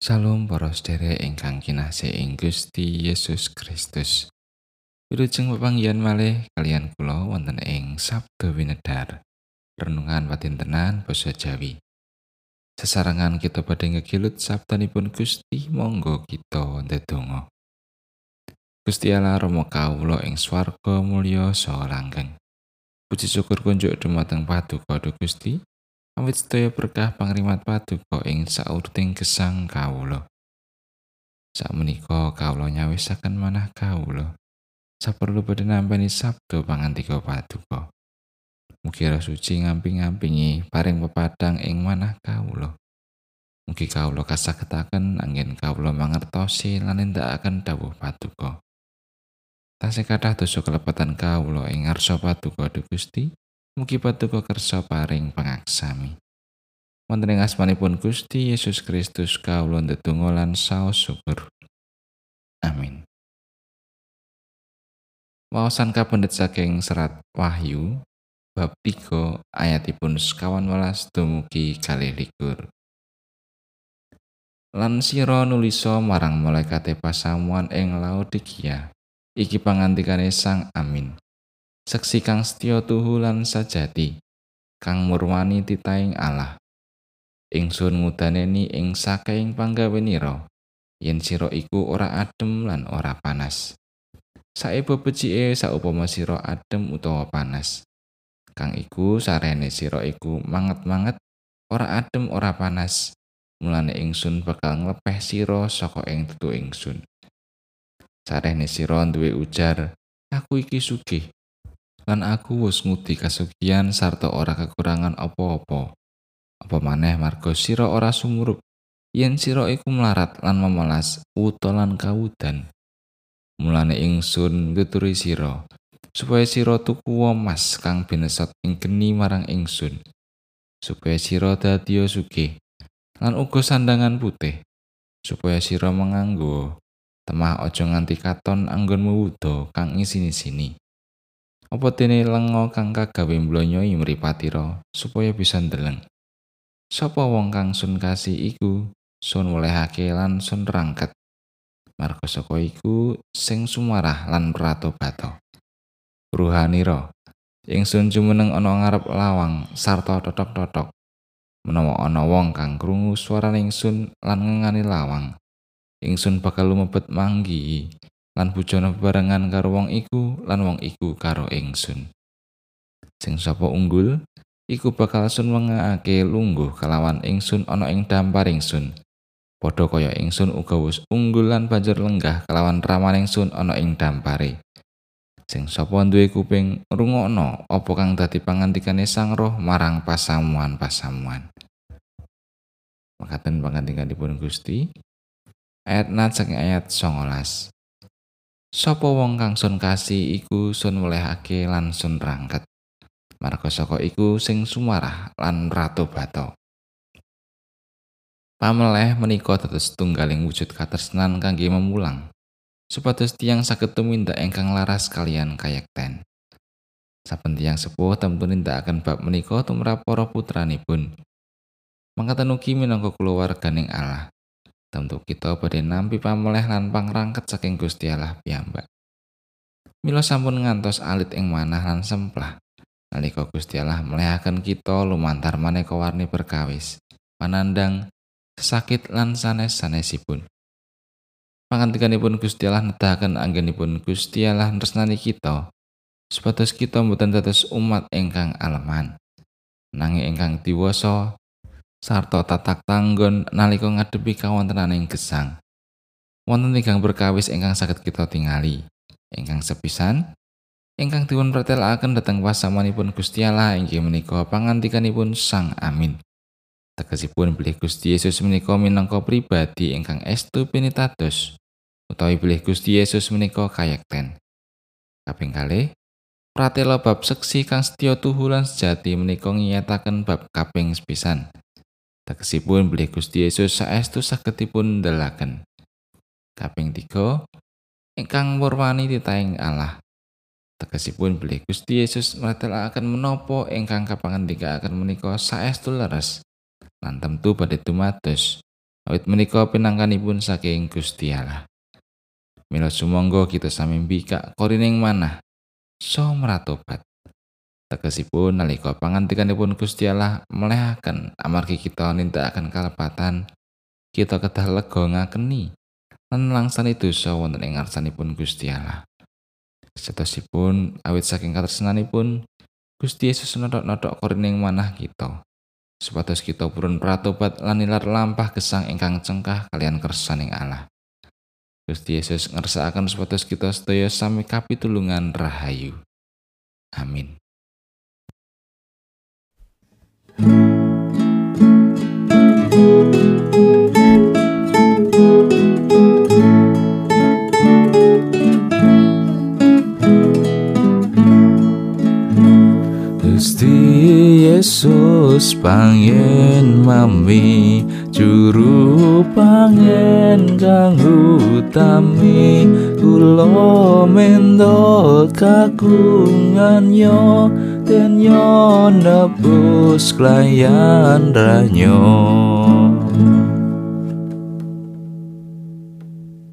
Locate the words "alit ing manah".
230.98-231.80